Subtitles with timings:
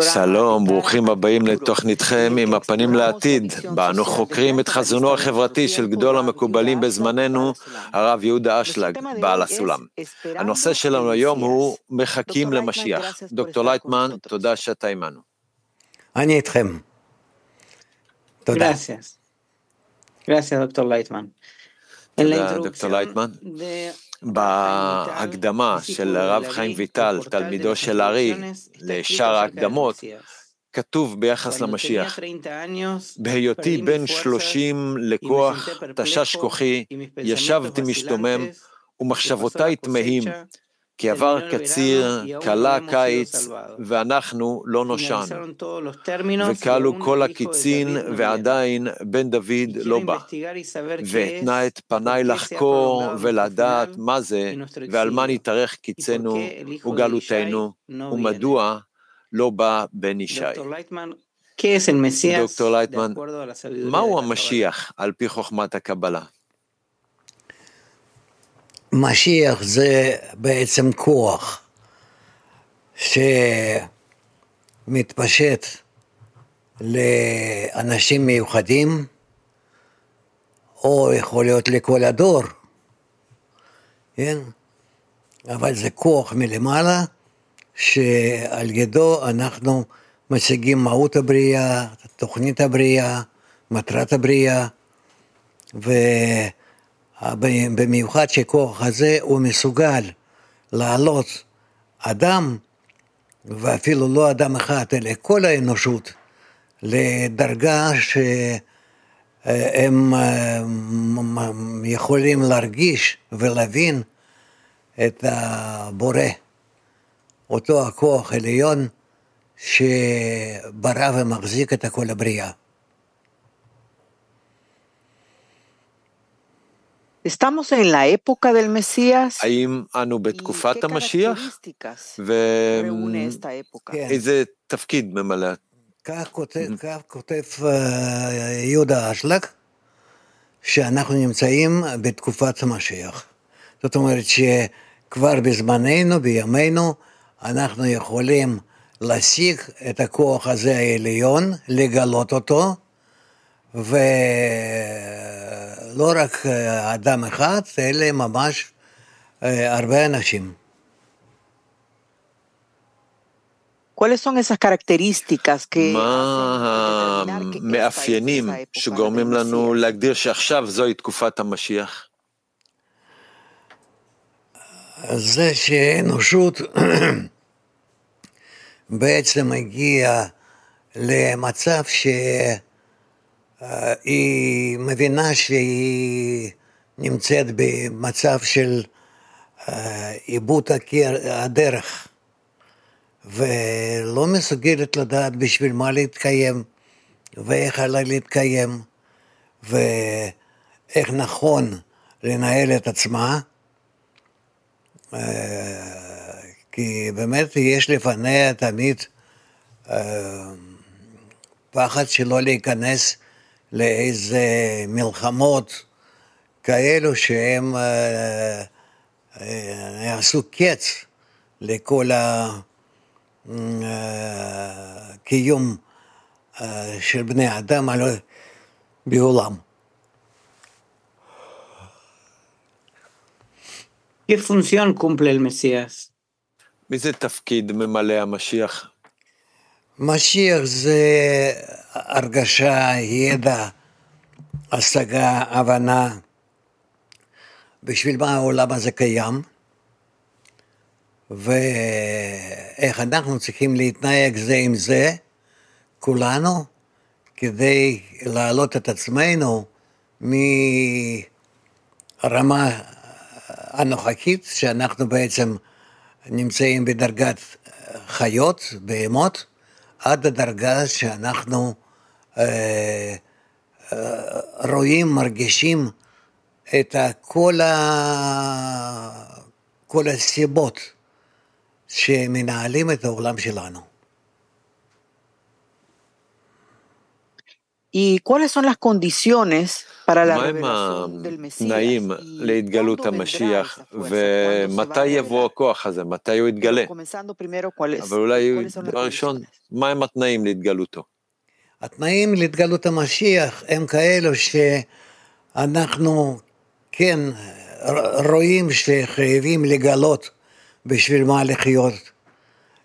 [0.00, 6.18] שלום, ברוכים הבאים לתוכניתכם עם הפנים לעתיד, בה אנו חוקרים את חזונו החברתי של גדול
[6.18, 7.52] המקובלים בזמננו,
[7.92, 9.86] הרב יהודה אשלג, בעל הסולם.
[10.24, 13.22] הנושא שלנו היום הוא מחכים למשיח.
[13.32, 15.20] דוקטור לייטמן, תודה שאתה עמנו.
[16.16, 16.78] אני איתכם.
[18.44, 18.70] תודה.
[20.60, 21.24] דוקטור לייטמן.
[22.14, 23.30] תודה, דוקטור לייטמן.
[24.22, 28.34] בהקדמה של הרב חיים ויטל, תלמידו של האר"י,
[28.80, 30.00] לשאר ההקדמות,
[30.72, 32.18] כתוב ביחס למשיח,
[33.18, 36.84] בהיותי בן שלושים לכוח תשש כוחי,
[37.18, 38.46] ישבתי משתומם,
[39.00, 40.22] ומחשבותיי תמהים,
[40.98, 45.26] כי עבר קציר, כלה קיץ, ואנחנו לא נושענו.
[46.50, 50.18] וכלו כל הקיצין, ועדיין בן דוד לא בא.
[51.04, 54.54] ואתנה את פניי לחקור ולדעת מה זה,
[54.90, 56.38] ועל מה נתארך קיצנו
[56.86, 58.78] וגלותנו, ומדוע
[59.32, 60.44] לא בא בן ישי.
[62.40, 63.12] דוקטור לייטמן,
[63.84, 66.20] מהו המשיח על פי חוכמת הקבלה?
[68.92, 71.62] משיח זה בעצם כוח
[74.86, 75.66] שמתפשט
[76.80, 79.06] לאנשים מיוחדים,
[80.84, 82.42] או יכול להיות לכל הדור,
[84.16, 84.38] כן?
[85.48, 87.04] אבל זה כוח מלמעלה,
[87.74, 89.84] שעל ידו אנחנו
[90.30, 93.20] מציגים מהות הבריאה, תוכנית הבריאה,
[93.70, 94.66] מטרת הבריאה,
[95.74, 95.92] ו...
[97.74, 100.10] במיוחד שכוח הזה הוא מסוגל
[100.72, 101.44] להעלות
[101.98, 102.56] אדם,
[103.44, 106.12] ואפילו לא אדם אחד, אלא כל האנושות,
[106.82, 110.62] לדרגה שהם אה,
[111.84, 114.02] יכולים להרגיש ולהבין
[115.06, 116.26] את הבורא,
[117.50, 118.88] אותו הכוח עליון
[119.56, 122.50] שברא ומחזיק את כל הבריאה.
[127.24, 129.38] Estamos en la época del Mesías.
[129.42, 131.60] האם אנו בתקופת המשיח?
[133.92, 135.52] ואיזה תפקיד ממלא?
[136.04, 136.28] כך
[137.06, 137.42] כותב
[138.64, 139.46] יהודה אשלג,
[140.62, 143.24] שאנחנו נמצאים בתקופת המשיח.
[143.82, 146.94] זאת אומרת שכבר בזמננו, בימינו,
[147.42, 148.58] אנחנו יכולים
[149.00, 152.76] להשיג את הכוח הזה העליון, לגלות אותו,
[153.74, 153.96] ו...
[155.94, 158.72] לא רק אה, אדם אחד, אלא ממש
[159.42, 160.52] אה, הרבה אנשים.
[165.92, 172.06] מה המאפיינים שגורמים לנו להגדיר שעכשיו זוהי תקופת המשיח?
[175.14, 176.60] זה שאנושות
[178.90, 180.26] בעצם הגיעה
[180.96, 182.06] למצב ש...
[184.04, 186.50] היא מבינה שהיא
[186.98, 188.82] נמצאת במצב של
[190.26, 190.68] עיבוד
[191.24, 192.08] הדרך,
[193.24, 196.62] ולא מסוגלת לדעת בשביל מה להתקיים,
[197.36, 198.82] ואיך עליי להתקיים,
[199.62, 201.78] ואיך נכון
[202.22, 203.40] לנהל את עצמה.
[206.72, 209.02] כי באמת יש לפניה תמיד
[211.70, 213.16] פחד שלא להיכנס
[213.72, 214.46] לאיזה
[214.88, 215.84] מלחמות
[216.62, 218.62] כאלו שהם אה,
[219.40, 221.04] אה, יעשו קץ
[221.60, 222.10] לכל
[225.14, 225.76] הקיום
[226.60, 227.88] אה, של בני אדם
[229.06, 229.52] בעולם.
[234.28, 236.10] ¿Qué función cumple el Mesías?
[236.90, 238.91] באיזה תפקיד ממלא המשיח?
[239.98, 241.00] משיח זה
[241.92, 243.68] הרגשה, ידע,
[244.72, 246.16] השגה, הבנה,
[247.82, 249.42] בשביל מה העולם הזה קיים,
[251.30, 255.14] ואיך אנחנו צריכים להתנהג זה עם זה,
[255.98, 256.64] כולנו,
[257.36, 259.64] כדי להעלות את עצמנו
[262.30, 262.80] מרמה
[263.48, 265.56] הנוכחית, שאנחנו בעצם
[266.26, 267.40] נמצאים בדרגת
[268.06, 269.46] חיות, בהמות,
[270.04, 271.74] עד הדרגה שאנחנו
[272.38, 273.14] אה,
[273.92, 274.40] אה,
[274.72, 275.90] רואים, מרגישים
[276.80, 277.72] את כל, ה...
[279.86, 280.80] כל הסיבות
[281.88, 283.91] שמנהלים את העולם שלנו.
[287.94, 291.68] ¿Y cuáles son las condiciones para la revelación del Mesías?
[292.24, 296.84] להתגלות המשיח, ומתי יבוא הכוח הזה, מתי הוא יתגלה?
[298.02, 299.42] אבל אולי דבר ראשון,
[299.72, 301.02] מהם התנאים להתגלותו?
[301.80, 304.30] התנאים להתגלות המשיח הם כאלו
[305.54, 306.38] שאנחנו
[306.92, 307.20] כן
[308.30, 310.30] רואים שחייבים לגלות
[310.86, 311.94] בשביל מה לחיות,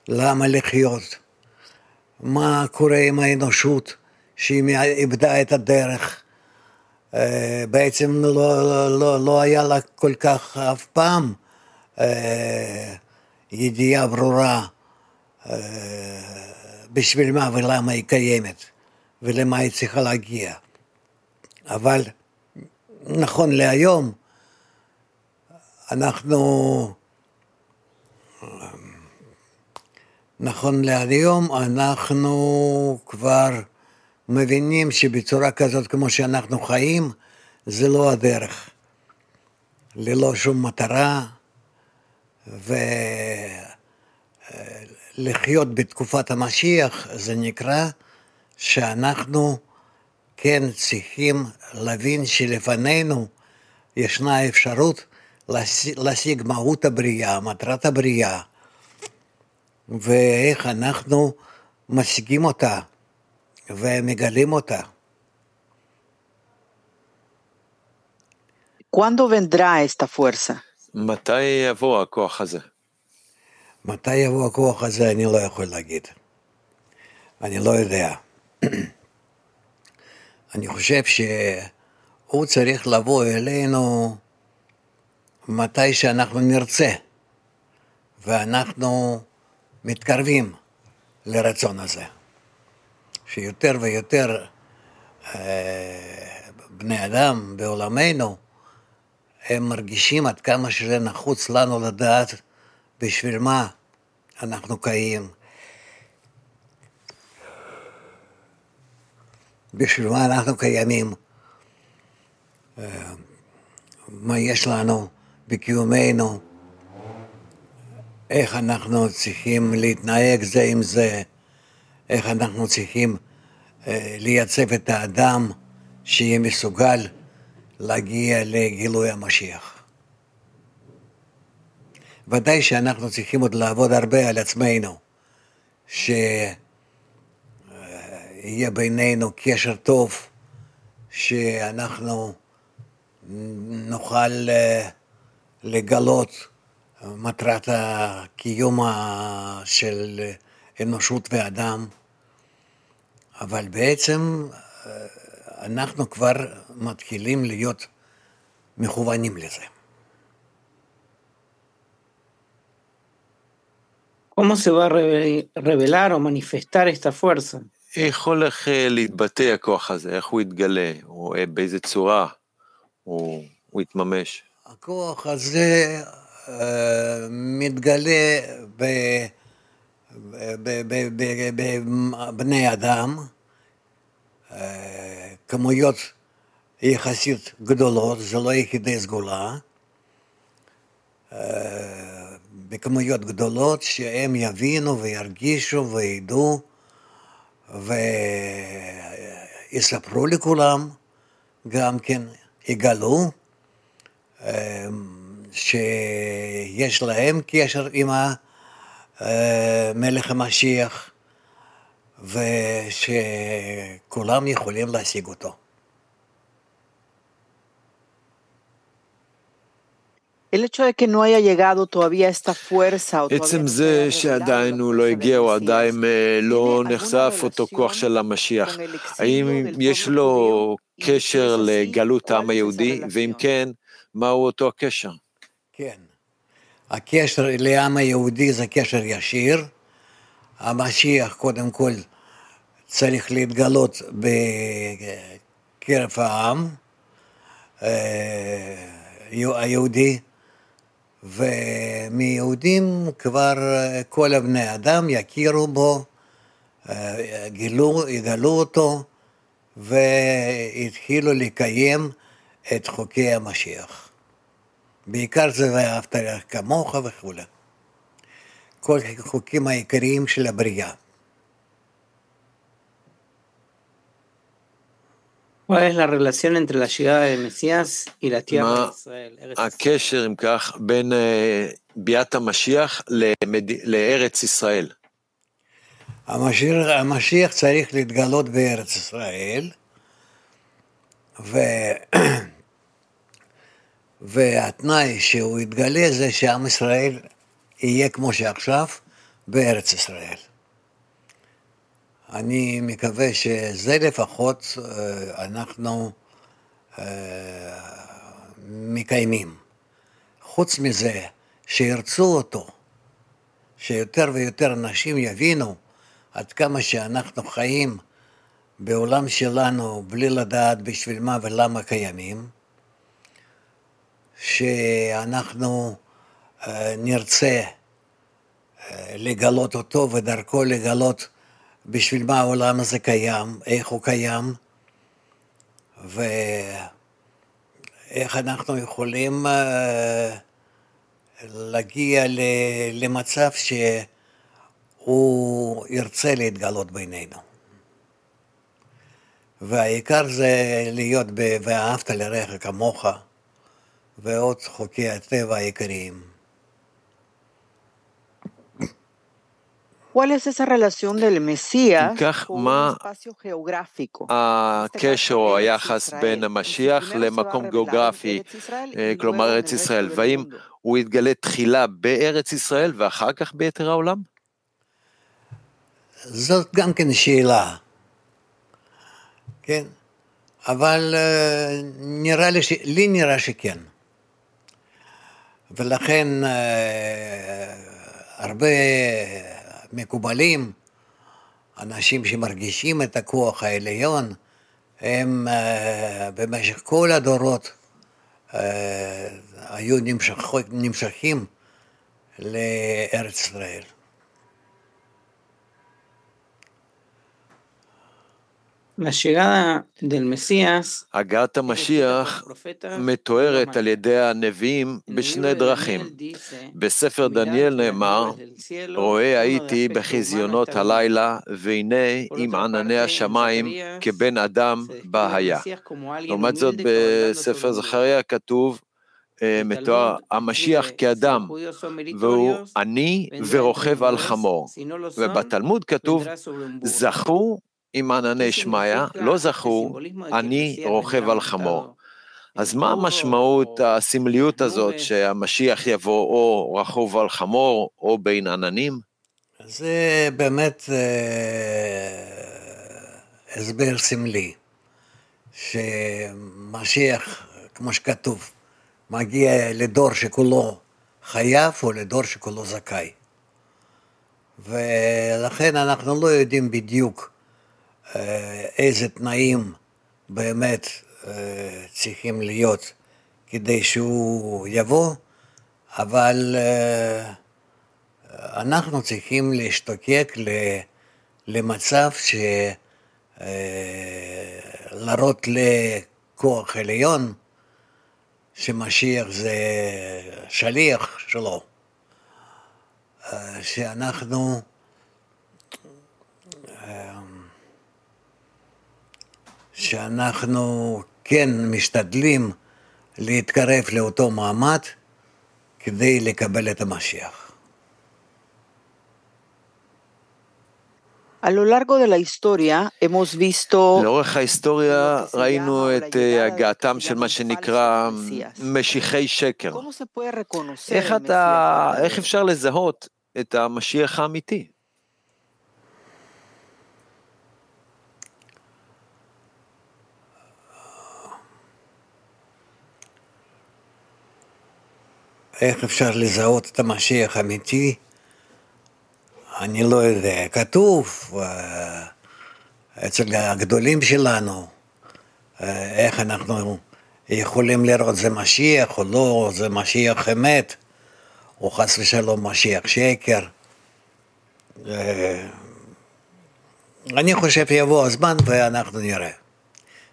[0.09, 1.15] למה לחיות,
[2.19, 3.95] מה קורה עם האנושות.
[4.37, 6.23] שהיא איבדה את הדרך.
[7.13, 11.33] אה, בעצם לא, לא, לא, לא היה לה כל כך אף פעם
[11.99, 12.95] אה,
[13.51, 14.65] ידיעה ברורה
[15.49, 15.55] אה,
[16.91, 18.63] בשביל מה ולמה היא קיימת
[19.21, 20.53] ולמה היא צריכה להגיע.
[21.67, 22.01] אבל
[23.07, 24.11] נכון להיום,
[25.91, 26.93] אנחנו,
[30.39, 33.49] נכון להיום, אנחנו כבר
[34.29, 37.11] מבינים שבצורה כזאת כמו שאנחנו חיים,
[37.65, 38.69] זה לא הדרך.
[39.95, 41.25] ללא שום מטרה,
[45.17, 47.87] ולחיות בתקופת המשיח זה נקרא
[48.57, 49.57] שאנחנו
[50.37, 53.27] כן צריכים להבין שלפנינו
[53.97, 55.05] ישנה אפשרות
[55.97, 58.41] להשיג מהות הבריאה, מטרת הבריאה,
[59.89, 61.33] ואיך אנחנו
[61.89, 62.79] משיגים אותה.
[63.69, 64.81] ומגלים אותה.
[68.89, 70.55] ¿Cuándo vendrá esta fuerza?
[70.93, 72.59] מתי יבוא הכוח הזה?
[73.85, 76.07] מתי יבוא הכוח הזה אני לא יכול להגיד.
[77.41, 78.15] אני לא יודע.
[80.55, 84.15] אני חושב שהוא צריך לבוא אלינו
[85.47, 86.91] מתי שאנחנו נרצה,
[88.25, 89.19] ואנחנו
[89.83, 90.53] מתקרבים
[91.25, 92.16] לרצון הזה.
[93.27, 94.45] שיותר ויותר
[95.35, 96.37] אה,
[96.69, 98.37] בני אדם בעולמנו,
[99.45, 102.41] הם מרגישים עד כמה שזה נחוץ לנו לדעת
[103.01, 103.67] בשביל מה
[104.43, 105.29] אנחנו קיים.
[109.73, 111.13] בשביל מה אנחנו קיימים,
[112.77, 113.13] אה,
[114.07, 115.07] מה יש לנו
[115.47, 116.39] בקיומנו,
[118.29, 121.23] איך אנחנו צריכים להתנהג זה עם זה.
[122.09, 123.17] איך אנחנו צריכים
[123.87, 125.51] אה, לייצב את האדם
[126.03, 127.07] שיהיה מסוגל
[127.79, 129.83] להגיע לגילוי המשיח.
[132.27, 134.97] ודאי שאנחנו צריכים עוד לעבוד הרבה על עצמנו,
[135.87, 136.55] שיהיה
[138.73, 140.15] בינינו קשר טוב,
[141.09, 142.33] שאנחנו
[143.69, 144.89] נוכל אה,
[145.63, 146.47] לגלות
[147.03, 148.79] מטרת הקיום
[149.65, 150.31] של
[150.81, 151.87] אנושות ואדם,
[153.41, 154.47] אבל בעצם
[154.85, 154.91] אה,
[155.65, 156.33] אנחנו כבר
[156.75, 157.87] מתחילים להיות
[158.77, 159.65] מכוונים לזה.
[164.39, 164.89] ¿Cómo se va a
[165.69, 167.57] revelar o manifestar esta fuerza?
[167.95, 172.27] איך הולך אה, להתבטא הכוח הזה, איך הוא יתגלה, או אה, באיזה צורה
[173.03, 174.43] הוא, הוא יתממש?
[174.65, 176.01] הכוח הזה
[176.45, 176.49] uh,
[177.29, 178.39] מתגלה
[178.77, 178.83] ב...
[181.55, 183.17] בבני אדם,
[185.47, 185.95] כמויות
[186.81, 189.57] יחסית גדולות, זה לא יחידי סגולה,
[192.69, 196.61] בכמויות גדולות שהם יבינו וירגישו וידעו
[199.71, 200.89] ויספרו לכולם,
[201.67, 202.21] גם כן
[202.67, 203.31] יגלו
[204.41, 204.87] אה,
[205.51, 208.33] שיש להם קשר עם ה...
[209.95, 211.11] מלך המשיח,
[212.99, 215.55] ושכולם יכולים להשיג אותו.
[223.31, 226.03] עצם זה שעדיין הוא לא הגיע, הוא עדיין
[226.41, 228.77] לא נחשף אותו כוח של המשיח.
[229.19, 233.69] האם יש לו קשר לגלות העם היהודי, ואם כן,
[234.15, 235.11] מהו אותו הקשר?
[235.73, 236.06] כן.
[236.89, 239.65] הקשר לעם היהודי זה קשר ישיר.
[240.59, 241.91] המשיח קודם כל
[242.87, 244.01] צריך להתגלות
[245.79, 246.67] בקרב העם
[247.83, 248.75] אה,
[249.31, 250.19] היהודי,
[251.23, 253.53] ומיהודים כבר
[254.09, 256.05] כל הבני אדם יכירו בו,
[256.89, 259.03] אה, גילו, יגלו אותו,
[259.77, 262.11] והתחילו לקיים
[262.75, 264.06] את חוקי המשיח.
[265.07, 267.43] בעיקר זה ואהבת לך כמוך וכולי.
[268.79, 270.91] כל החוקים העיקריים של הבריאה.
[279.57, 281.13] מה הקשר, אם כך, בין
[281.95, 283.01] ביאת המשיח
[283.83, 284.89] לארץ ישראל?
[286.27, 289.71] המשיח צריך להתגלות בארץ ישראל,
[291.39, 291.57] ו...
[294.29, 297.19] והתנאי שהוא יתגלה זה שעם ישראל
[297.81, 298.87] יהיה כמו שעכשיו
[299.47, 300.37] בארץ ישראל.
[302.33, 306.11] אני מקווה שזה לפחות אה, אנחנו
[306.99, 307.05] אה,
[308.69, 309.55] מקיימים.
[310.41, 311.21] חוץ מזה,
[311.67, 312.67] שירצו אותו,
[313.77, 315.75] שיותר ויותר אנשים יבינו
[316.33, 317.97] עד כמה שאנחנו חיים
[318.79, 322.56] בעולם שלנו בלי לדעת בשביל מה ולמה קיימים,
[324.39, 325.95] שאנחנו
[326.67, 327.63] אה, נרצה
[329.15, 331.27] לגלות אותו ודרכו לגלות
[331.85, 334.53] בשביל מה העולם הזה קיים, איך הוא קיים,
[336.05, 336.87] ואיך
[338.35, 339.49] אנחנו יכולים uh,
[341.43, 342.23] להגיע
[342.93, 347.37] למצב שהוא ירצה להתגלות בינינו.
[349.61, 351.57] והעיקר זה להיות ב...
[351.61, 353.05] ואהבת לרעך כמוך,
[354.17, 356.37] ועוד חוקי הטבע העיקריים.
[360.13, 364.25] ¿Cuál es esa relación del Mesías con un espacio geográfico?
[364.29, 368.41] הקשר או היחס בין המשיח למקום גיאוגרפי,
[369.19, 370.43] כלומר ארץ ישראל, והאם
[370.81, 374.21] הוא יתגלה תחילה בארץ ישראל ואחר כך ביתר העולם?
[376.23, 377.75] זאת גם כן שאלה,
[379.61, 379.83] כן,
[380.67, 381.15] אבל
[381.99, 383.77] נראה לי, לי נראה שכן.
[385.71, 386.27] ולכן
[388.37, 388.67] הרבה
[389.93, 390.71] מקובלים,
[391.79, 394.33] אנשים שמרגישים את הכוח העליון,
[394.99, 395.51] הם uh,
[396.35, 397.71] במשך כל הדורות
[398.51, 398.55] uh,
[399.69, 400.53] היו נמשכ...
[400.71, 401.45] נמשכים
[402.39, 403.83] לארץ ישראל.
[411.13, 412.43] הגעת המשיח
[412.99, 416.01] מתוארת על ידי הנביאים בשני דרכים.
[416.75, 418.31] בספר דניאל נאמר,
[418.95, 421.95] רואה הייתי בחזיונות הלילה, והנה
[422.37, 423.65] עם ענני השמיים
[424.01, 425.59] כבן אדם בא היה.
[426.19, 428.81] לעומת זאת בספר זכריה כתוב,
[429.65, 431.47] מתואר המשיח כאדם,
[432.19, 434.67] והוא עני ורוכב על חמור.
[435.17, 436.27] ובתלמוד כתוב,
[436.83, 437.57] זכו
[437.93, 439.99] עם ענני שמיא, לא זכו,
[440.33, 441.93] אני רוכב על חמור.
[442.55, 448.99] אז מה המשמעות, הסמליות הזאת, שהמשיח יבוא או רכוב על חמור או בין עננים?
[449.65, 450.95] זה באמת אה,
[453.55, 454.53] הסבר סמלי,
[455.53, 458.51] שמשיח, כמו שכתוב,
[459.09, 460.77] מגיע לדור שכולו
[461.23, 463.11] חייב או לדור שכולו זכאי.
[464.59, 467.36] ולכן אנחנו לא יודעים בדיוק
[468.77, 469.73] איזה תנאים
[470.29, 470.87] באמת
[471.93, 472.93] צריכים להיות
[473.47, 475.15] כדי שהוא יבוא,
[475.97, 476.55] אבל
[478.33, 480.33] אנחנו צריכים להשתוקק
[481.47, 482.35] למצב ש...
[484.91, 487.33] להראות לכוח עליון
[488.53, 489.55] שמשיח זה
[490.49, 491.63] שליח שלו,
[493.61, 494.61] שאנחנו
[499.77, 502.51] שאנחנו כן משתדלים
[503.17, 504.79] להתקרב לאותו מעמד
[505.79, 507.51] כדי לקבל את המשיח.
[514.03, 518.09] לאורך ההיסטוריה ראינו את הגעתם של מה שנקרא
[518.63, 519.73] משיחי שקר.
[520.91, 523.07] איך, אתה, איך אפשר לזהות
[523.39, 524.67] את המשיח האמיתי?
[535.61, 537.95] איך אפשר לזהות את המשיח האמיתי?
[539.59, 540.47] אני לא יודע.
[540.47, 542.05] כתוב אה,
[543.05, 544.67] אצל הגדולים שלנו,
[545.61, 546.77] אה, איך אנחנו
[547.29, 550.75] יכולים לראות זה משיח או לא, זה משיח אמת,
[551.61, 553.39] או חס ושלום משיח שקר.
[554.87, 555.47] אה,
[557.17, 559.31] אני חושב שיבוא הזמן ואנחנו נראה.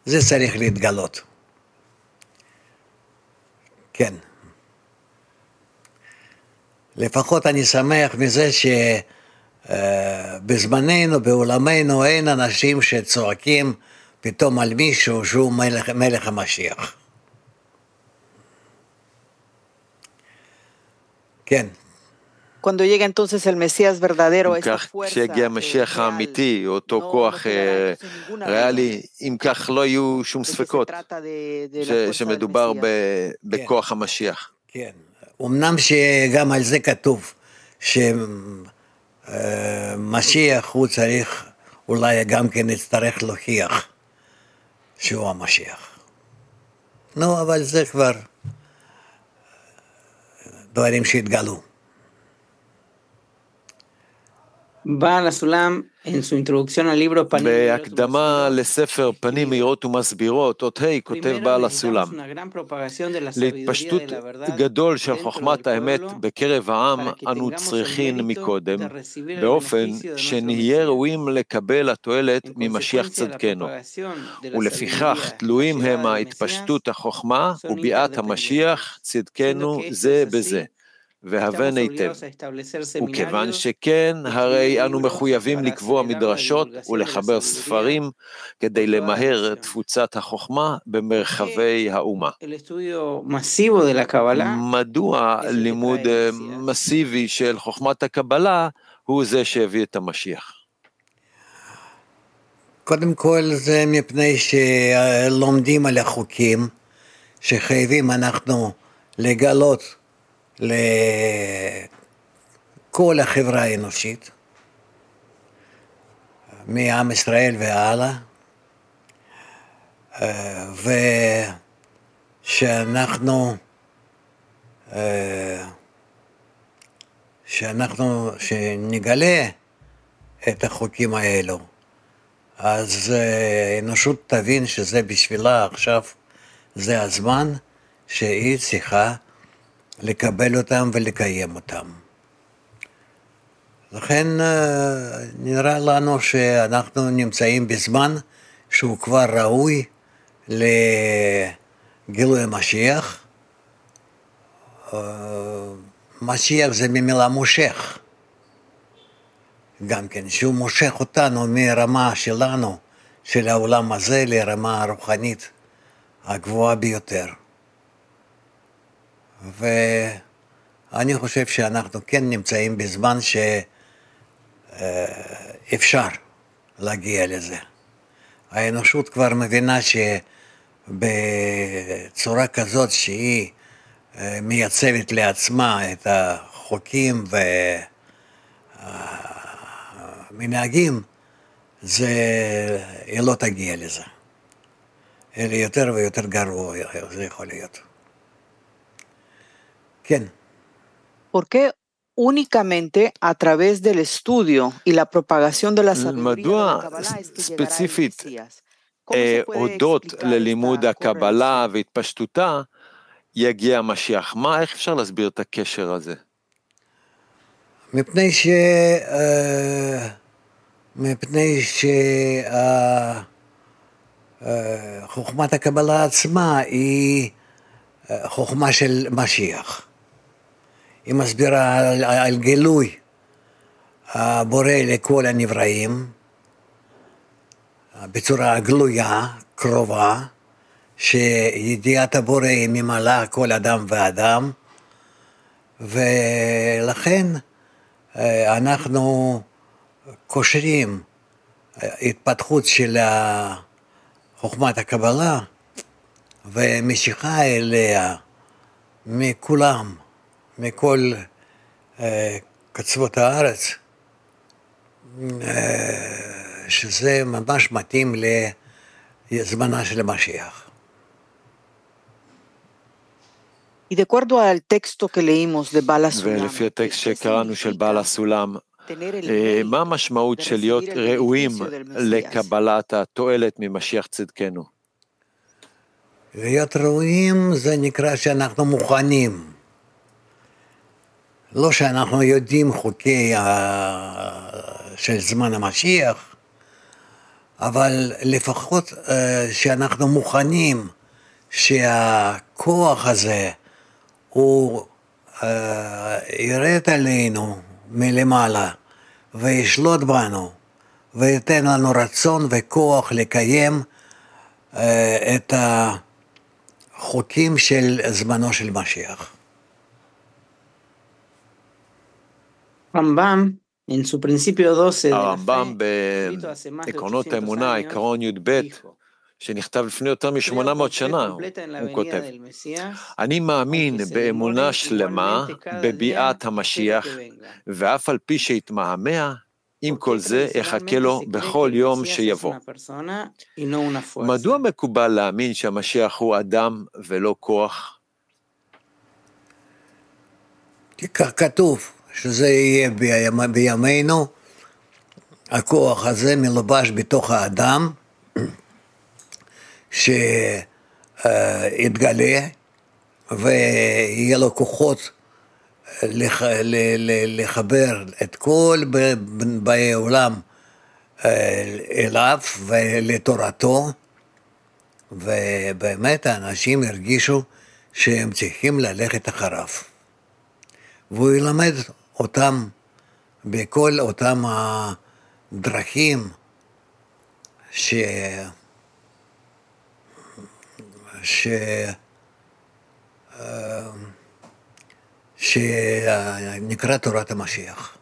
[0.06, 1.20] זה צריך להתגלות.
[3.92, 4.14] כן.
[6.96, 8.50] לפחות אני שמח מזה
[9.68, 13.74] שבזמננו, בעולמנו, אין אנשים שצועקים
[14.20, 16.94] פתאום על מישהו שהוא מלך, מלך המשיח.
[21.46, 21.66] כן.
[22.66, 27.46] Cuando llega entonces el Mesías verdadero, esta fuerza כשיגיע המשיח האמיתי, אותו כוח
[28.40, 30.90] ריאלי, אם כך לא יהיו שום ספקות
[32.12, 32.72] שמדובר
[33.44, 34.50] בכוח המשיח.
[34.68, 34.90] כן,
[35.42, 37.34] אמנם שגם על זה כתוב,
[40.00, 41.44] שמשיח הוא צריך,
[41.88, 43.88] אולי גם כן יצטרך להוכיח
[44.98, 45.98] שהוא המשיח.
[47.16, 48.12] נו, אבל זה כבר
[50.72, 51.73] דברים שהתגלו.
[54.86, 55.80] בעל הסולם
[57.42, 62.06] בהקדמה לספר פנים מאירות ומסבירות, אות ה' כותב בעל הסולם,
[63.36, 64.02] להתפשטות
[64.56, 68.78] גדול של חוכמת האמת בקרב העם אנו צריכים מקודם,
[69.40, 69.86] באופן
[70.16, 73.66] שנהיה ראויים לקבל התועלת ממשיח צדקנו,
[74.54, 80.64] ולפיכך תלויים הם ההתפשטות החוכמה וביאת המשיח צדקנו זה בזה.
[81.24, 82.12] והבן היטב.
[83.08, 88.10] וכיוון שכן, הרי אנו מחויבים לקבוע מדרשות ולחבר ספרים
[88.60, 92.30] כדי למהר תפוצת החוכמה במרחבי האומה.
[94.56, 96.00] מדוע לימוד
[96.58, 98.68] מסיבי של חוכמת הקבלה
[99.04, 100.52] הוא זה שהביא את המשיח?
[102.84, 106.68] קודם כל זה מפני שלומדים על החוקים
[107.40, 108.72] שחייבים אנחנו
[109.18, 109.94] לגלות
[110.58, 111.90] לכל
[113.20, 114.30] החברה האנושית,
[116.66, 118.12] מעם ישראל והלאה,
[122.44, 123.56] ושאנחנו,
[127.46, 129.48] שאנחנו, שנגלה
[130.48, 131.58] את החוקים האלו,
[132.58, 136.02] אז האנושות תבין שזה בשבילה עכשיו,
[136.74, 137.52] זה הזמן
[138.06, 139.14] שהיא צריכה
[140.02, 141.86] לקבל אותם ולקיים אותם.
[143.92, 148.14] לכן אה, נראה לנו שאנחנו נמצאים בזמן
[148.70, 149.84] שהוא כבר ראוי
[150.48, 153.24] לגילוי המשיח.
[154.92, 154.98] אה,
[156.22, 157.98] משיח זה ממילה מושך,
[159.86, 162.76] גם כן, שהוא מושך אותנו מרמה שלנו,
[163.24, 165.50] של העולם הזה, לרמה הרוחנית
[166.24, 167.26] הגבוהה ביותר.
[169.42, 173.18] ואני חושב שאנחנו כן נמצאים בזמן
[174.80, 176.08] שאפשר
[176.78, 177.56] להגיע לזה.
[178.50, 179.78] האנושות כבר מבינה
[180.88, 183.50] שבצורה כזאת שהיא
[184.42, 187.24] מייצבת לעצמה את החוקים
[190.30, 191.02] והמנהגים,
[191.82, 192.08] זה,
[193.06, 194.02] היא לא תגיע לזה.
[195.36, 196.76] אלא יותר ויותר גרוע
[197.10, 197.80] זה יכול להיות.
[200.04, 200.22] כן.
[201.32, 201.72] ¿Por qué
[202.14, 207.30] únicamente a través del estudio y la propagación de la sabiduría de la Kabbalah es
[207.30, 208.24] que ספציפית
[209.46, 212.62] הודות ללימוד הקבלה והתפשטותה,
[213.36, 214.36] יגיע המשיח.
[214.36, 216.14] מה, איך אפשר להסביר את הקשר הזה?
[217.94, 218.46] מפני ש...
[220.96, 221.60] מפני
[224.42, 227.30] שחוכמת הקבלה עצמה היא
[228.24, 229.86] חוכמה של משיח.
[231.06, 232.96] היא מסבירה על, על גילוי
[234.12, 236.06] הבורא לכל הנבראים
[238.02, 240.22] בצורה גלויה, קרובה,
[240.96, 244.50] שידיעת הבורא היא ממלאה כל אדם ואדם,
[245.80, 247.26] ולכן
[248.16, 249.40] אה, אנחנו
[250.26, 251.02] קושרים
[251.82, 252.96] התפתחות של
[254.36, 255.38] חוכמת הקבלה
[256.46, 258.16] ומשיכה אליה
[259.06, 260.03] מכולם.
[260.58, 261.12] מכל
[262.00, 262.38] אה,
[262.72, 263.74] קצוות הארץ,
[265.42, 268.14] אה, שזה ממש מתאים
[269.30, 270.70] לזמנה של המשיח.
[276.42, 278.56] ולפי הטקסט שקראנו של בעל הסולם,
[278.90, 281.50] אה, מה המשמעות של להיות ראויים
[281.88, 284.64] לקבלת התועלת ממשיח צדקנו?
[286.34, 289.54] להיות ראויים זה נקרא שאנחנו מוכנים.
[291.54, 293.34] לא שאנחנו יודעים חוקי
[294.96, 296.16] של זמן המשיח,
[297.60, 300.88] אבל לפחות אה, שאנחנו מוכנים
[301.50, 303.50] שהכוח הזה
[304.28, 304.86] הוא
[305.42, 307.58] אה, ירד עלינו
[307.90, 308.70] מלמעלה
[309.34, 310.50] וישלוט בנו
[311.14, 313.82] וייתן לנו רצון וכוח לקיים
[315.36, 315.52] את
[316.96, 319.33] החוקים של זמנו של משיח.
[322.96, 323.50] רמב"ם
[325.12, 325.74] הרמב"ם
[326.86, 328.60] בעקרונות האמונה, עקרון י"ב,
[329.38, 332.22] שנכתב לפני יותר מ-800 שנה, הוא כותב,
[333.18, 335.46] אני מאמין באמונה שלמה
[335.82, 337.06] בביאת המשיח,
[337.66, 339.34] ואף על פי שהתמהמה,
[339.82, 342.54] עם כל זה אחכה לו בכל יום שיבוא.
[344.16, 347.98] מדוע מקובל להאמין שהמשיח הוא אדם ולא כוח?
[351.14, 352.90] כך כתוב, שזה יהיה
[353.52, 354.26] בימינו,
[355.50, 357.90] הכוח הזה מלובש בתוך האדם,
[361.20, 362.40] שיתגלה
[363.30, 365.10] ויהיה לו כוחות
[366.02, 366.42] לח,
[367.26, 368.82] לחבר את כל
[369.62, 370.34] באי עולם
[371.24, 373.92] אה, אליו ולתורתו,
[375.12, 377.42] ובאמת האנשים הרגישו
[377.92, 379.68] שהם צריכים ללכת אחריו.
[381.10, 381.74] והוא ילמד
[382.18, 382.68] אותם
[383.44, 384.42] בכל אותם
[385.52, 386.30] הדרכים
[387.70, 387.94] ש...
[391.22, 391.48] ש...
[395.36, 397.98] שנקרא תורת המשיח.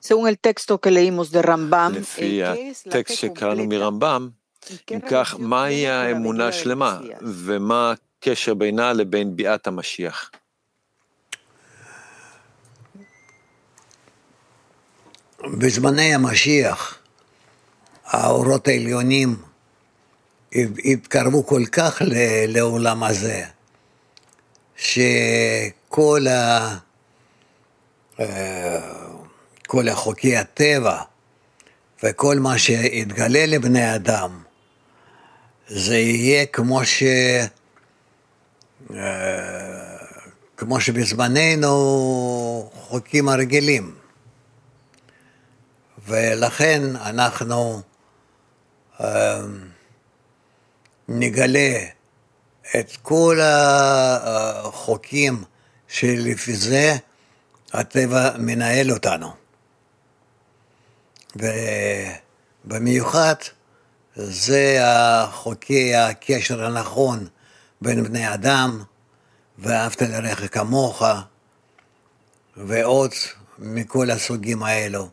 [0.00, 4.28] Según el texto que leímos de Rambam, לפי הטקסט שקראנו מרמב"ם,
[4.92, 10.30] אם כך, מהי האמונה השלמה, ומה הקשר בינה לבין ביאת המשיח?
[15.44, 16.98] בזמני המשיח,
[18.06, 19.36] האורות העליונים
[20.84, 22.02] התקרבו כל כך
[22.48, 23.44] לעולם הזה,
[24.76, 26.76] שכל ה...
[28.20, 28.80] אה,
[29.66, 31.02] כל החוקי הטבע
[32.02, 34.42] וכל מה שיתגלה לבני אדם,
[35.68, 37.02] זה יהיה כמו ש...
[38.94, 39.96] אה,
[40.56, 44.01] כמו שבזמננו חוקים הרגילים.
[46.06, 47.82] ולכן אנחנו
[49.00, 49.40] אה,
[51.08, 51.78] נגלה
[52.76, 53.38] את כל
[54.22, 55.44] החוקים
[55.88, 56.96] שלפי זה
[57.72, 59.32] הטבע מנהל אותנו.
[62.64, 63.34] ובמיוחד
[64.16, 67.26] זה החוקי הקשר הנכון
[67.80, 68.82] בין בני אדם,
[69.58, 71.02] ואהבת לרעך כמוך,
[72.56, 73.10] ועוד
[73.58, 75.08] מכל הסוגים האלו,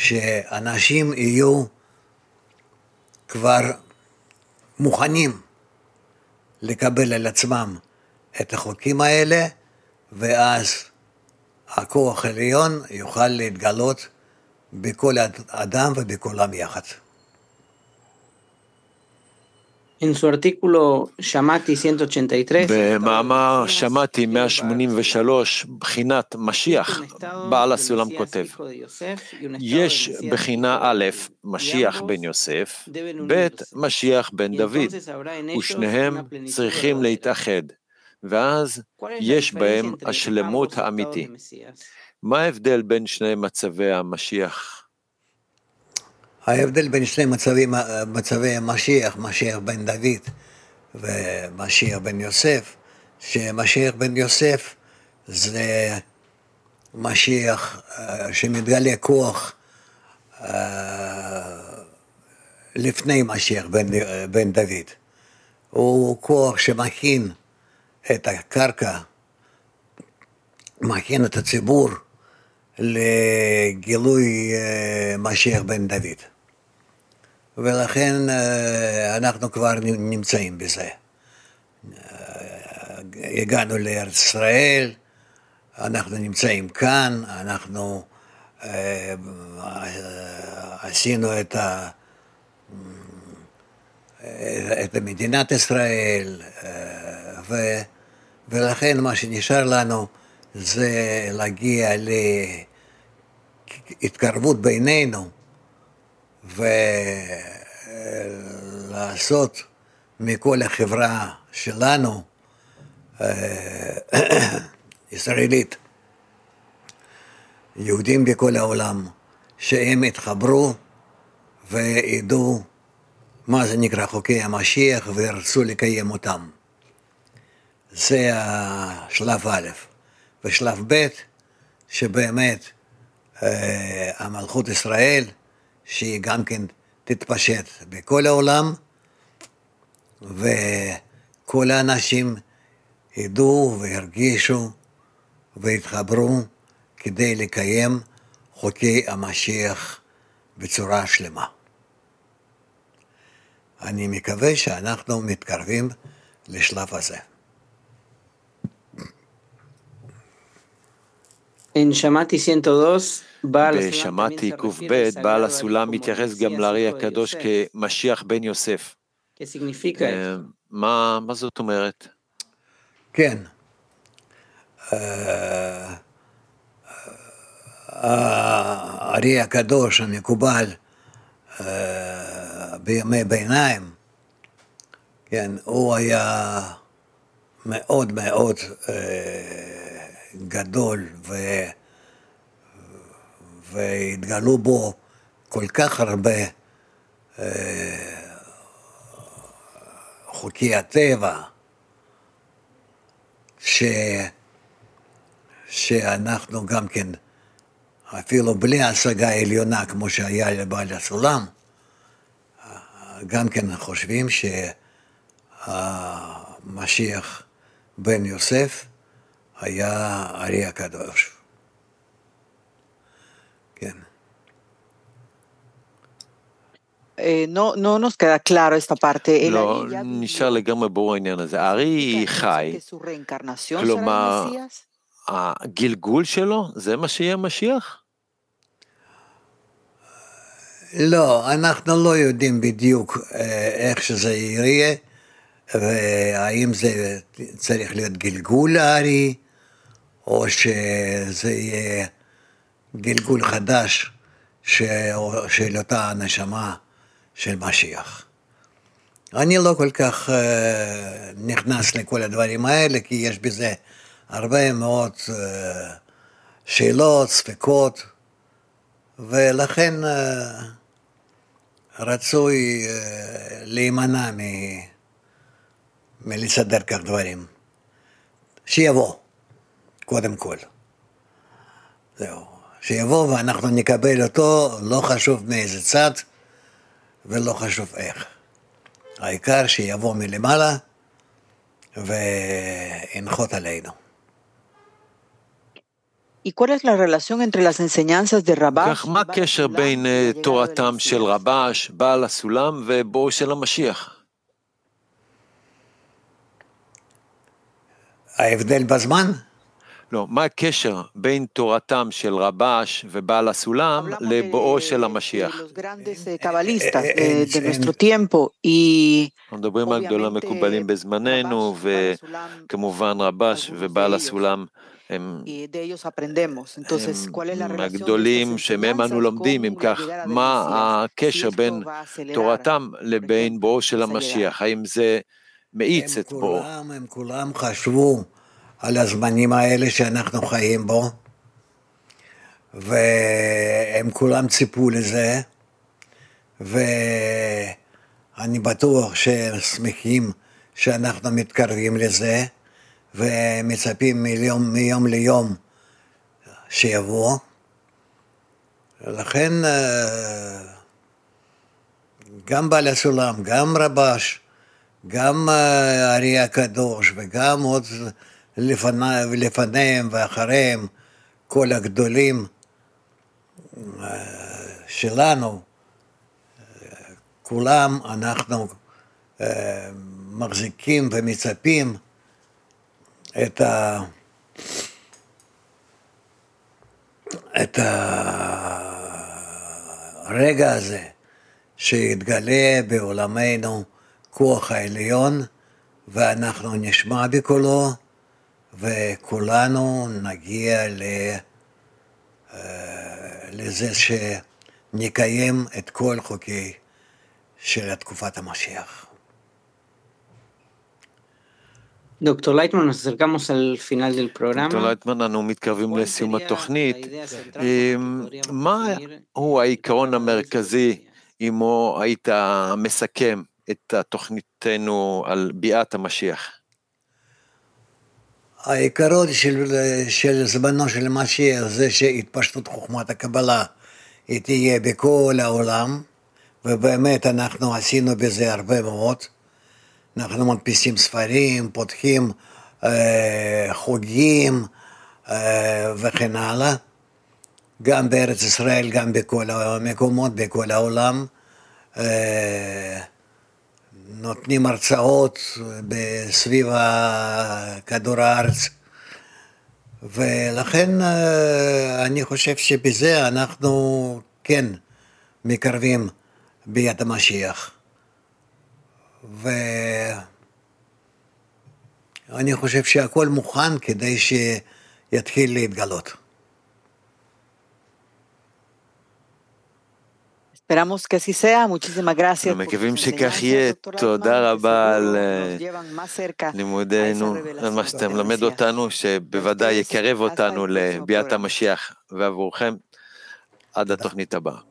[0.00, 1.64] שאנשים יהיו
[3.28, 3.60] כבר
[4.78, 5.40] מוכנים
[6.62, 7.78] לקבל על עצמם
[8.40, 9.46] את החוקים האלה,
[10.12, 10.84] ואז
[11.68, 14.08] הכוח העליון יוכל להתגלות
[14.72, 15.14] בכל
[15.48, 16.82] אדם ובכולם יחד.
[22.70, 27.02] במאמר שמעתי 183, בחינת משיח,
[27.50, 28.46] בעל הסולם כותב,
[29.60, 31.04] יש בחינה א',
[31.44, 32.88] משיח בן יוסף,
[33.26, 34.94] ב', משיח בן דוד,
[35.58, 37.62] ושניהם צריכים להתאחד,
[38.22, 38.82] ואז
[39.20, 41.26] יש בהם השלמות האמיתי.
[42.22, 44.79] מה ההבדל בין שני מצבי המשיח?
[46.50, 47.74] ההבדל בין שני מצבים,
[48.06, 50.20] מצבי המשיח, משיח בן דוד
[50.94, 52.76] ומשיח בן יוסף,
[53.20, 54.74] שמשיח בן יוסף
[55.26, 55.98] זה
[56.94, 59.52] משיח אה, שמתגלה כוח
[60.40, 61.60] אה,
[62.76, 63.86] לפני משיח בן,
[64.30, 64.90] בן דוד.
[65.70, 67.30] הוא כוח שמכין
[68.10, 68.98] את הקרקע,
[70.80, 71.90] מכין את הציבור
[72.78, 76.29] לגילוי אה, משיח בן דוד.
[77.60, 80.88] ולכן אה, אנחנו כבר נמצאים בזה.
[81.92, 81.98] אה,
[83.14, 84.92] הגענו לארץ ישראל,
[85.78, 88.04] אנחנו נמצאים כאן, אנחנו
[90.82, 91.88] עשינו את, ה,
[94.84, 96.42] את מדינת ישראל,
[97.48, 97.54] ו,
[98.48, 100.06] ולכן מה שנשאר לנו
[100.54, 100.90] זה
[101.32, 101.90] להגיע
[104.02, 105.30] להתקרבות בינינו
[108.94, 109.62] ולעשות
[110.20, 112.22] מכל החברה שלנו,
[113.20, 113.96] אה,
[115.12, 115.76] ישראלית,
[117.76, 119.06] יהודים בכל העולם,
[119.58, 120.74] שהם יתחברו
[121.70, 122.62] וידעו
[123.46, 126.50] מה זה נקרא חוקי המשיח וירצו לקיים אותם.
[127.90, 129.68] זה השלב א'.
[130.44, 131.06] ושלב ב',
[131.88, 132.64] שבאמת
[133.42, 135.24] אה, המלכות ישראל,
[135.90, 136.62] שהיא גם כן
[137.04, 138.72] תתפשט בכל העולם,
[140.22, 142.36] וכל האנשים
[143.16, 144.70] ידעו והרגישו
[145.56, 146.40] והתחברו
[146.96, 148.00] כדי לקיים
[148.54, 150.00] חוקי המשיח
[150.58, 151.46] בצורה שלמה.
[153.82, 155.88] אני מקווה שאנחנו מתקרבים
[156.48, 157.18] לשלב הזה.
[161.92, 162.36] שמעתי
[163.44, 164.86] 102, בשמעתי קב,
[165.22, 168.94] בעל הסולם מתייחס גם לארי הקדוש כמשיח בן יוסף.
[170.02, 170.36] אה,
[170.70, 172.08] מה זאת אומרת?
[173.12, 173.38] כן.
[174.92, 175.94] אה,
[177.88, 180.64] הארי הקדוש המקובל
[181.60, 183.90] אה, בימי ביניים,
[185.26, 186.60] כן, הוא היה
[187.66, 188.56] מאוד מאוד
[190.34, 191.34] גדול ו...
[193.72, 194.94] והתגלו בו
[195.48, 196.38] כל כך הרבה
[200.26, 201.42] חוקי הטבע,
[203.58, 203.82] ש...
[205.68, 207.06] שאנחנו גם כן,
[208.06, 211.46] אפילו בלי השגה עליונה כמו שהיה לבעל הסולם,
[213.26, 214.26] גם כן חושבים
[215.66, 217.42] שהמשיח
[217.98, 218.86] בן יוסף
[219.60, 221.36] היה ארי הקדוש.
[223.74, 223.96] כן.
[227.48, 229.50] no, no nos queda claro esta parte.
[229.50, 231.60] לא נשאר לגמרי ברור העניין הזה.
[231.60, 232.78] הארי חי,
[233.80, 234.50] כלומר,
[235.28, 238.02] הגלגול שלו, זה מה שיהיה משיח?
[240.98, 243.18] לא, אנחנו לא יודעים בדיוק
[243.74, 244.94] איך שזה יהיה,
[245.74, 247.18] והאם זה
[247.56, 249.34] צריך להיות גלגול הארי,
[250.30, 252.06] או שזה יהיה
[252.96, 254.10] גלגול חדש
[254.62, 256.74] של אותה נשמה.
[257.40, 258.24] של משיח.
[259.34, 260.32] אני לא כל כך uh,
[261.36, 263.72] נכנס לכל הדברים האלה, כי יש בזה
[264.28, 265.32] הרבה מאוד uh,
[266.64, 268.02] שאלות, ספקות,
[269.18, 270.06] ולכן uh,
[271.98, 272.86] רצוי
[273.64, 274.40] להימנע מ...
[276.24, 277.46] מלסדר כך דברים.
[278.66, 279.14] שיבוא,
[280.10, 280.56] קודם כל.
[282.16, 282.46] זהו.
[282.80, 286.10] שיבוא ואנחנו נקבל אותו, לא חשוב מאיזה צד,
[287.26, 288.24] ולא חשוב איך.
[289.18, 290.76] העיקר שיבוא מלמעלה
[291.96, 293.90] וינחות עלינו.
[298.90, 304.16] כך, מה הקשר בין אה, תורתם של רבש, בעל הסולם ובואו של המשיח?
[308.36, 309.32] ההבדל בזמן?
[310.12, 315.60] לא, מה הקשר בין תורתם של רבש ובעל הסולם לבואו של המשיח?
[319.44, 324.66] אנחנו מדברים על גדולים מקובלים בזמננו, וכמובן רבש ובעל הסולם
[325.10, 325.42] הם
[327.78, 330.66] הגדולים שמהם אנו לומדים, אם כך, מה
[331.04, 331.82] הקשר בין
[332.34, 334.62] תורתם לבין בואו של המשיח?
[334.62, 335.20] האם זה
[335.74, 336.62] מאיץ את בואו?
[336.64, 338.24] הם כולם חשבו
[338.80, 341.10] על הזמנים האלה שאנחנו חיים בו,
[342.74, 345.40] והם כולם ציפו לזה,
[346.60, 350.32] ואני בטוח שהם שמחים
[350.74, 352.44] שאנחנו מתקרבים לזה,
[353.14, 355.54] ומצפים מיום, מיום ליום
[356.68, 357.38] שיבוא.
[359.06, 359.52] לכן
[362.44, 364.40] גם בעל הסולם, גם רבש,
[365.06, 367.84] גם הארי הקדוש וגם עוד
[369.36, 370.86] לפניהם ואחריהם
[371.48, 372.46] כל הגדולים
[374.86, 375.62] שלנו,
[377.42, 378.68] כולם אנחנו
[380.30, 381.96] מחזיקים ומצפים
[383.46, 384.00] את, ה...
[387.62, 387.78] את
[390.24, 391.04] הרגע הזה
[391.76, 393.84] שיתגלה בעולמנו
[394.30, 395.42] כוח העליון
[396.08, 397.90] ואנחנו נשמע בקולו
[398.78, 401.02] וכולנו נגיע ל...
[403.52, 406.72] לזה שנקיים את כל חוקי
[407.58, 409.06] של תקופת המשיח.
[412.22, 414.62] דוקטור לייטמן, nos acercamos al final del programa.
[414.62, 416.96] דוקטור לייטמן, אנו מתקרבים לסיום התוכנית.
[418.50, 418.86] מה
[419.32, 421.04] הוא העיקרון המרכזי,
[421.40, 422.28] עמו היית
[422.76, 426.59] מסכם את תוכניתנו על ביאת המשיח?
[428.64, 429.74] העיקרון של,
[430.08, 433.64] של זמנו של משיח זה שהתפשטות חוכמת הקבלה
[434.28, 436.02] היא תהיה בכל העולם,
[436.64, 439.16] ובאמת אנחנו עשינו בזה הרבה מאוד.
[440.16, 442.30] אנחנו מדפיסים ספרים, פותחים
[442.84, 444.64] אה, חוגים
[445.28, 446.74] אה, וכן הלאה,
[447.82, 451.26] גם בארץ ישראל, גם בכל המקומות, בכל העולם.
[451.96, 453.00] אה,
[454.14, 455.38] נותנים הרצאות
[456.30, 456.66] סביב
[457.86, 458.68] כדור הארץ.
[460.02, 464.66] ולכן אה, אני חושב שבזה אנחנו כן
[465.44, 466.08] מקרבים
[466.66, 467.70] ביד המשיח.
[472.28, 476.12] ואני חושב שהכל מוכן כדי שיתחיל להתגלות.
[482.50, 483.72] אנחנו מקווים שכך יהיה.
[483.72, 485.16] תודה רבה על
[486.54, 492.74] לימודינו, על מה שאתה מלמד אותנו, שבוודאי יקרב אותנו לביאת המשיח, ועבורכם,
[493.74, 494.69] עד התוכנית הבאה.